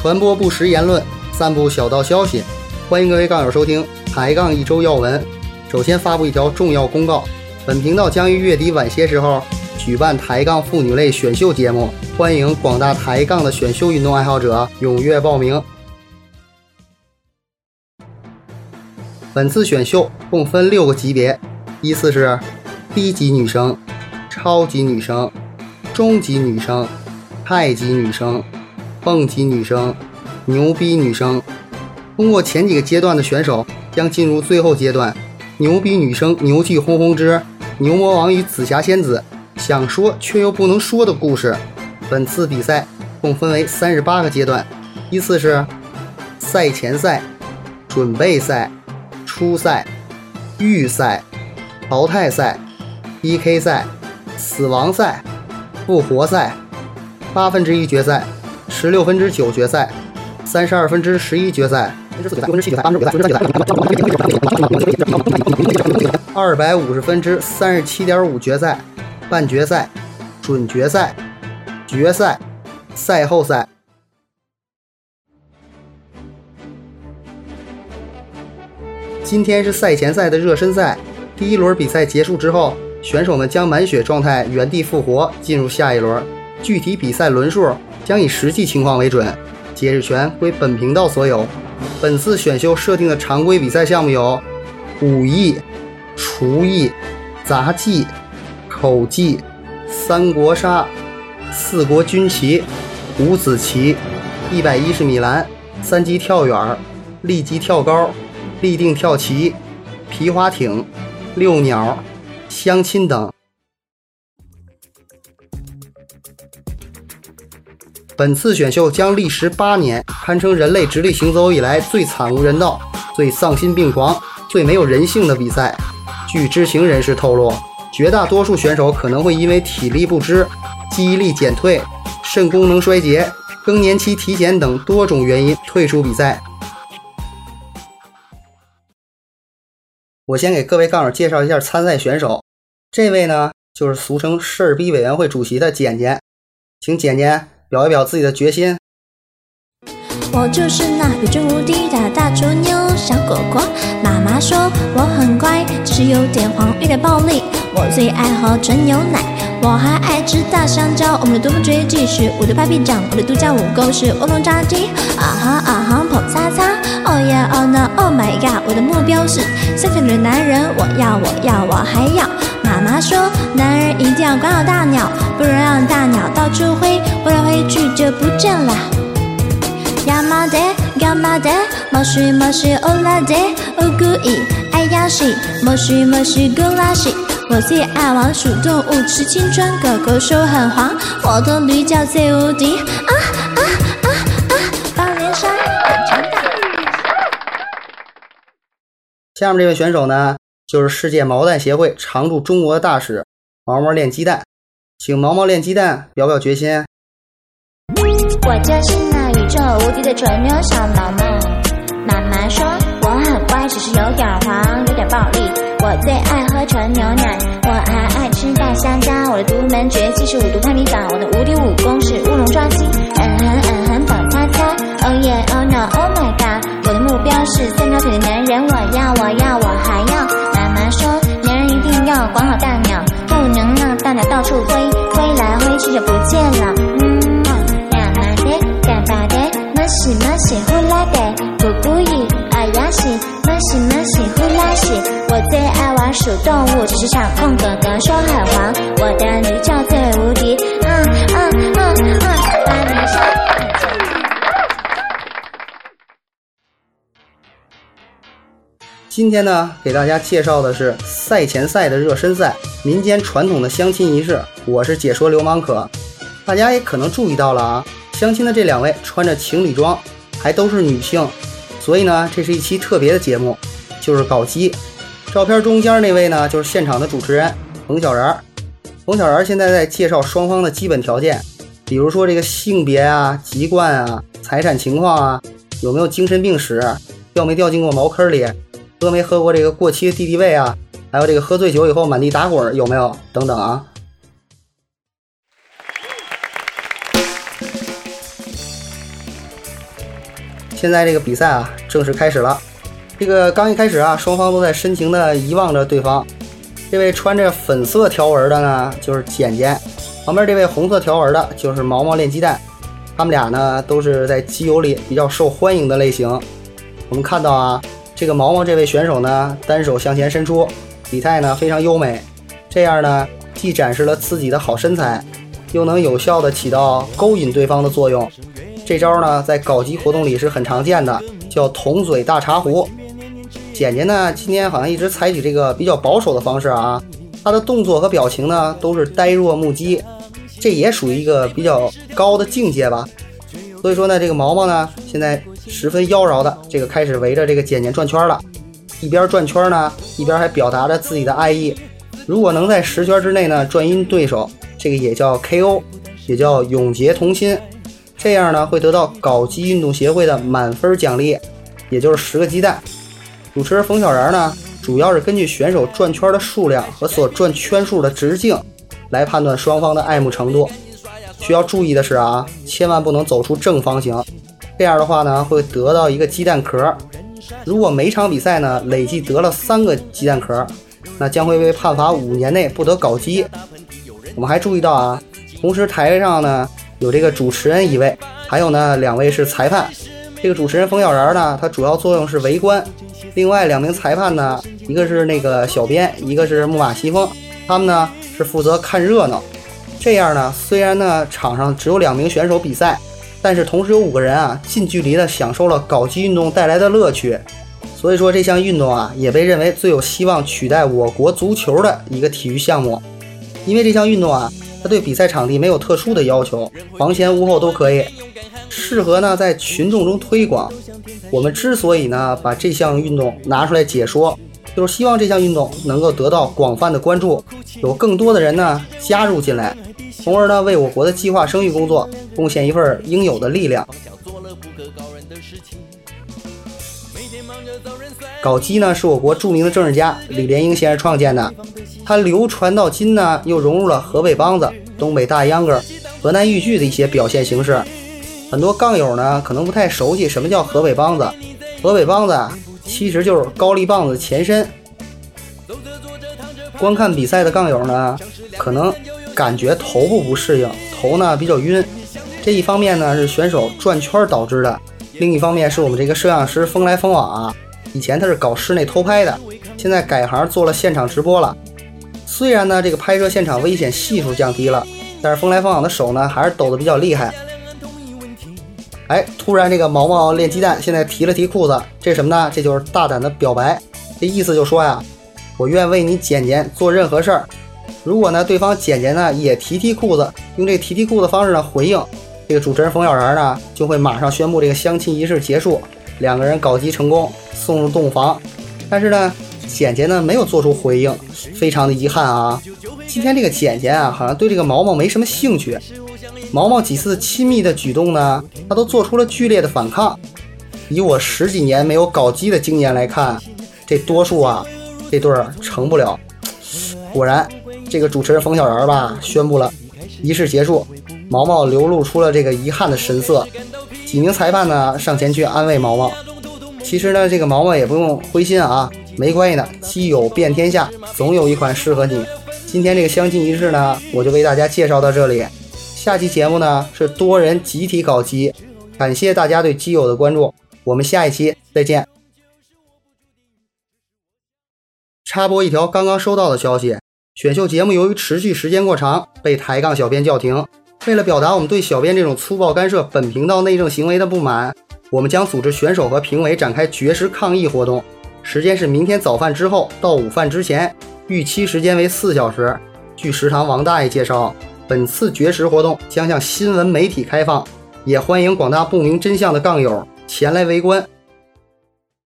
[0.00, 2.42] 传播不实言论，散布小道消息。
[2.88, 5.22] 欢迎各位杠友收听抬杠一周要闻。
[5.70, 7.22] 首先发布一条重要公告：
[7.66, 9.42] 本频道将于月底晚些时候
[9.76, 15.62] 举办抬杠妇女类选秀节目，欢迎广大抬杠的选秀运动爱好者踊跃报名。
[19.34, 21.38] 本次选秀共分六个级别，
[21.82, 22.40] 依次是
[22.94, 23.76] 低级女生、
[24.30, 25.30] 超级女生、
[25.92, 26.88] 中级女生、
[27.44, 28.42] 太级女生。
[29.02, 29.94] 蹦极女生、
[30.44, 31.40] 牛逼女生，
[32.16, 35.14] 通过前几个阶段的选手将进入最后阶段。
[35.58, 37.40] 牛逼女生牛气哄哄之
[37.78, 39.22] 牛魔王与紫霞仙子
[39.56, 41.54] 想说却又不能说的故事。
[42.08, 42.86] 本次比赛
[43.20, 44.66] 共分为三十八个阶段，
[45.10, 45.64] 依次是
[46.38, 47.22] 赛前赛、
[47.88, 48.70] 准备赛、
[49.26, 49.86] 初赛、
[50.58, 51.22] 预赛、
[51.88, 52.58] 淘汰赛、
[53.20, 53.84] PK 赛、
[54.36, 55.22] 死亡赛、
[55.86, 56.54] 复活赛、
[57.32, 58.24] 八分之一决赛。
[58.80, 59.92] 十六分之九决赛，
[60.42, 63.42] 三十二分之十一决赛，六分之七决赛，八分之决赛，
[66.32, 68.80] 二百五十分之三十七点五决赛，
[69.28, 69.86] 半决赛，
[70.40, 71.14] 准决赛，
[71.86, 72.40] 决赛，
[72.94, 73.68] 赛后赛。
[79.22, 80.96] 今天是赛前赛的热身赛，
[81.36, 86.24] 第一轮比赛结束之后，选手们将满血状态原地复活，进入下一轮。
[86.62, 87.74] 具体比赛轮数。
[88.04, 89.26] 将以实际情况为准，
[89.74, 91.46] 解释权归本频道所有。
[92.00, 94.40] 本次选秀设定的常规比赛项目有
[95.00, 95.56] 武艺、
[96.16, 96.90] 厨艺、
[97.44, 98.06] 杂技、
[98.68, 99.38] 口技、
[99.88, 100.86] 三国杀、
[101.52, 102.62] 四国军旗、
[103.18, 103.96] 五子棋、
[104.52, 105.46] 一百一十米栏、
[105.82, 106.76] 三级跳远、
[107.22, 108.10] 立级跳高、
[108.60, 109.54] 立定跳棋、
[110.10, 110.84] 皮划艇、
[111.36, 111.98] 遛鸟、
[112.48, 113.29] 相亲等。
[118.20, 122.78] 本次选秀将历时八年，堪称人类直立行走以来最惨无人道、
[123.16, 124.14] 最丧心病狂、
[124.46, 125.74] 最没有人性的比赛。
[126.28, 127.50] 据知情人士透露，
[127.90, 130.46] 绝大多数选手可能会因为体力不支、
[130.90, 131.80] 记忆力减退、
[132.22, 133.26] 肾功能衰竭、
[133.64, 136.42] 更年期体检等多种原因退出比赛。
[140.26, 142.44] 我先给各位杠友介绍一下参赛选手，
[142.90, 146.20] 这位呢就是俗称“事儿逼委员会”主席的简简，
[146.80, 147.48] 请简简。
[147.70, 148.76] 表一表自己的决心。
[150.32, 153.62] 我就是那宇宙无敌的大猪妞小果果。
[154.02, 154.58] 妈妈说
[154.92, 157.44] 我很乖，只是有点黄，有点暴力。
[157.72, 159.22] 我最爱喝纯牛奶，
[159.62, 161.16] 我还爱吃大香蕉。
[161.20, 164.88] 我们的独门绝技是我的拍臂掌，我的独家武功是乌龙炸鸡。
[165.16, 169.42] 啊哈啊哈跑擦擦，Oh yeah oh no oh my god，我的目标是
[169.76, 172.26] 三千女的男人，我要我要我还要。
[172.64, 174.79] 妈妈说，男人一定要管好大，
[176.00, 178.72] 大鸟到处飞，飞来飞去就不见了。
[180.06, 180.56] 亚麻得，
[180.98, 181.50] 干嘛得？
[181.92, 183.34] 莫须莫须欧拉得，
[183.76, 184.40] 我故意
[184.72, 187.14] 爱游戏，莫须莫须古拉西。
[187.50, 190.90] 我最爱玩鼠动物，吃青春，狗狗手很黄，
[191.22, 192.78] 我的驴叫最无敌。
[192.78, 194.56] 啊啊啊啊！
[194.94, 196.42] 放脸上很强大。
[199.34, 200.38] 下面这位选手呢？
[200.66, 203.22] 就是世界毛蛋协会常驻中国的大使
[203.66, 204.42] 毛毛练鸡蛋，
[205.00, 206.68] 请毛毛练鸡蛋表表决心。
[208.46, 211.24] 我就是那宇宙无敌的纯牛小毛毛。
[212.06, 212.62] 妈妈说
[213.00, 215.40] 我很乖，只是有点黄，有点暴力。
[215.82, 219.10] 我最爱喝纯牛奶，我还爱吃大香蕉。
[219.30, 222.84] 我的独门绝技是五毒拍米掌，我的无敌武功是乌龙抓鸡。
[222.84, 224.68] 嗯哼嗯哼，宝擦擦。
[225.08, 228.89] Oh yeah oh no oh my god，我的目标是三条腿的男人，我
[246.20, 250.54] 爱玩鼠动物，只是场控哥哥说很黄，我的女叫最无敌。
[250.82, 250.88] 嗯
[251.28, 252.18] 嗯嗯嗯，
[252.66, 253.20] 把你说。
[259.08, 264.40] 今天呢，给大家介绍的是赛前赛的热身赛，民间传统的相亲仪式。
[264.66, 265.88] 我是解说流氓可，
[266.44, 269.98] 大家也可能注意到了啊，相亲的这两位穿着情侣装，
[270.38, 271.26] 还都是女性，
[271.80, 273.56] 所以呢，这是一期特别的节目，
[274.02, 274.70] 就是搞基。
[275.32, 277.54] 照片中间那位呢，就是现场的主持人
[277.86, 278.36] 冯小然。
[279.06, 281.40] 冯小然现在在介绍双方的基本条件，
[281.84, 285.40] 比如说这个性别啊、籍贯啊、财产情况啊，
[285.82, 286.82] 有没有精神病史，
[287.32, 288.44] 掉没掉进过茅坑里。
[289.00, 290.76] 喝没喝过这个过期的敌敌畏啊？
[291.12, 293.16] 还有这个喝醉酒以后满地打滚有没有？
[293.32, 293.86] 等等啊！
[300.74, 302.60] 现在这个比赛啊，正式开始了。
[303.20, 306.26] 这个刚一开始啊，双方都在深情地遗忘着对方。
[306.90, 309.76] 这位穿着粉色条纹的呢，就是简简；
[310.24, 312.58] 旁边这位红色条纹的，就是毛毛练鸡蛋。
[313.18, 316.26] 他们俩呢，都是在基友里比较受欢迎的类型。
[317.10, 317.82] 我们看到啊，
[318.14, 320.66] 这个毛毛这位选手呢，单手向前伸出，
[321.04, 322.22] 体态呢非常优美。
[322.70, 325.22] 这样呢，既展示了自己的好身材，
[325.72, 328.26] 又能有效的起到勾引对方的作用。
[328.86, 331.20] 这招呢，在搞基活动里是很常见的，
[331.50, 332.88] 叫捅嘴大茶壶。
[333.80, 337.02] 简简呢，今天好像一直采取这个比较保守的方式啊，
[337.42, 340.02] 他的动作和表情呢都是呆若木鸡，
[340.60, 343.08] 这也属于一个比较高的境界吧。
[343.80, 348.38] 所以说呢，这个毛毛呢现在十分妖娆的这个开始围着这个简简转圈了，
[349.00, 351.74] 一边转圈呢，一边还表达着自己的爱意。
[352.26, 355.82] 如果能在十圈之内呢转晕对手，这个也叫 KO，
[356.26, 357.56] 也叫永结同心。
[358.18, 361.38] 这样呢会得到搞基运动协会的满分奖励，
[361.88, 362.78] 也就是十个鸡蛋。
[363.52, 368.56] 主持人冯小然呢，主要是根据选手转圈的数量和所转圈数的直径
[369.10, 370.70] 来判断双方的爱慕程度。
[371.40, 374.22] 需要注意的是啊，千万不能走出正方形，
[374.78, 376.96] 这样的话呢，会得到一个鸡蛋壳。
[377.64, 380.64] 如果每场比赛呢累计得了三个鸡蛋壳，
[381.18, 383.44] 那将会被判罚五年内不得搞基。
[384.36, 385.20] 我们还注意到啊，
[385.60, 386.68] 同时台上呢
[387.00, 389.90] 有这个主持人一位，还有呢两位是裁判。
[390.40, 392.84] 这个主持人冯小然呢，他主要作用是围观。
[393.40, 397.26] 另外两名裁判呢，一个是那个小编，一个是木马西风，
[397.66, 398.06] 他们呢
[398.36, 399.42] 是负责看热闹。
[399.98, 403.00] 这样呢，虽然呢场上只有两名选手比赛，
[403.40, 407.38] 但是同时有五个人啊近距离的享受了搞基运动带来的乐趣。
[407.96, 413.00] 所以说这项运动啊也被认为最有希望取代我国足球的一个体育项目。
[413.64, 418.04] 因为这项运动啊，它对比赛场地没有特殊的要求，房前屋后都可以，
[418.68, 420.72] 适合呢在群众中推广。
[421.30, 424.38] 我们之所以呢把这项运动拿出来解说，
[424.74, 427.44] 就是希望这项运动能够得到广泛的关注，
[427.82, 429.76] 有更多的人呢加入进来，
[430.22, 433.86] 从而呢为我国的计划生育工作贡献一份应有的力量。
[438.42, 441.52] 搞基呢是我国著名的政治家李莲英先生创建的，
[442.10, 444.68] 它流传到今呢又融入了河北梆子、
[444.98, 445.80] 东北大秧歌、
[446.20, 447.80] 河南豫剧的一些表现形式。
[448.50, 451.30] 很多杠友呢，可能不太熟悉什么叫河北梆子。
[451.80, 452.52] 河北梆子啊，
[452.84, 454.68] 其实就是高丽梆子的前身。
[456.80, 458.18] 观看比赛的杠友呢，
[458.58, 458.92] 可能
[459.32, 460.68] 感觉头部不适应，
[461.00, 461.84] 头呢比较晕。
[462.42, 464.80] 这一方面呢是选手转圈导致的，
[465.20, 467.54] 另一方面是我们这个摄像师风来风往啊。
[467.92, 469.38] 以前他是搞室内偷拍的，
[469.76, 471.56] 现在改行做了现场直播了。
[472.30, 474.86] 虽然呢这个拍摄现场危险系数降低了，
[475.20, 477.34] 但是风来风往的手呢还是抖得比较厉害。
[479.08, 482.48] 哎，突然这个毛毛练鸡蛋，现在提了提裤子，这什么呢？
[482.54, 483.82] 这就是大胆的表白，
[484.20, 485.02] 这意思就说呀，
[485.58, 487.44] 我愿为你简简做任何事儿。
[488.04, 492.00] 如果呢，对方简简呢也提提裤子，用这提提裤子方式呢回应，
[492.48, 495.82] 这个主持人冯小然呢就会马上宣布这个相亲仪式结束，
[496.20, 498.40] 两个人搞基成功，送入洞房。
[498.88, 499.32] 但是呢，
[499.72, 501.14] 简简呢没有做出回应，
[501.54, 502.60] 非常的遗憾啊。
[503.06, 505.78] 今天这个简简啊，好像对这个毛毛没什么兴趣。
[506.52, 510.18] 毛毛几次亲密的举动呢，他都做出了剧烈的反抗。
[510.88, 513.40] 以我十几年没有搞基的经验来看，
[513.86, 514.66] 这多数啊，
[515.10, 516.18] 这对儿成不了。
[517.12, 517.48] 果然，
[517.88, 519.72] 这个主持人冯小然吧，宣布了
[520.22, 520.86] 仪式结束。
[521.28, 523.46] 毛毛流露出了这个遗憾的神色。
[524.04, 526.10] 几名裁判呢，上前去安慰毛毛。
[526.82, 532.24] 其实呢，这个毛毛也不用灰心啊，没关系的，基友遍天下，总有一款适合你。
[532.66, 535.44] 今天这个相亲仪式呢，我就为大家介绍到这里。
[535.74, 538.50] 下期节目呢是多人集体搞基，
[538.96, 542.08] 感谢大家对基友的关注，我们下一期再见。
[545.26, 546.96] 插播一条刚刚收到的消息：
[547.34, 550.64] 选秀节目由于持续时间过长，被抬杠小编叫停。
[551.06, 554.74] 为了表达我们对小编这种粗暴干涉本频道内政行为的不满，
[555.10, 558.02] 我们将组织选手和评委展开绝食抗议活动，
[558.52, 560.92] 时间是明天早饭之后到午饭之前，
[561.28, 562.76] 预期时间为四小时。
[563.14, 564.52] 据食堂王大爷介绍。
[564.88, 567.64] 本次绝食活动将向新闻媒体开放，
[568.04, 571.00] 也欢迎广大不明真相的杠友前来围观。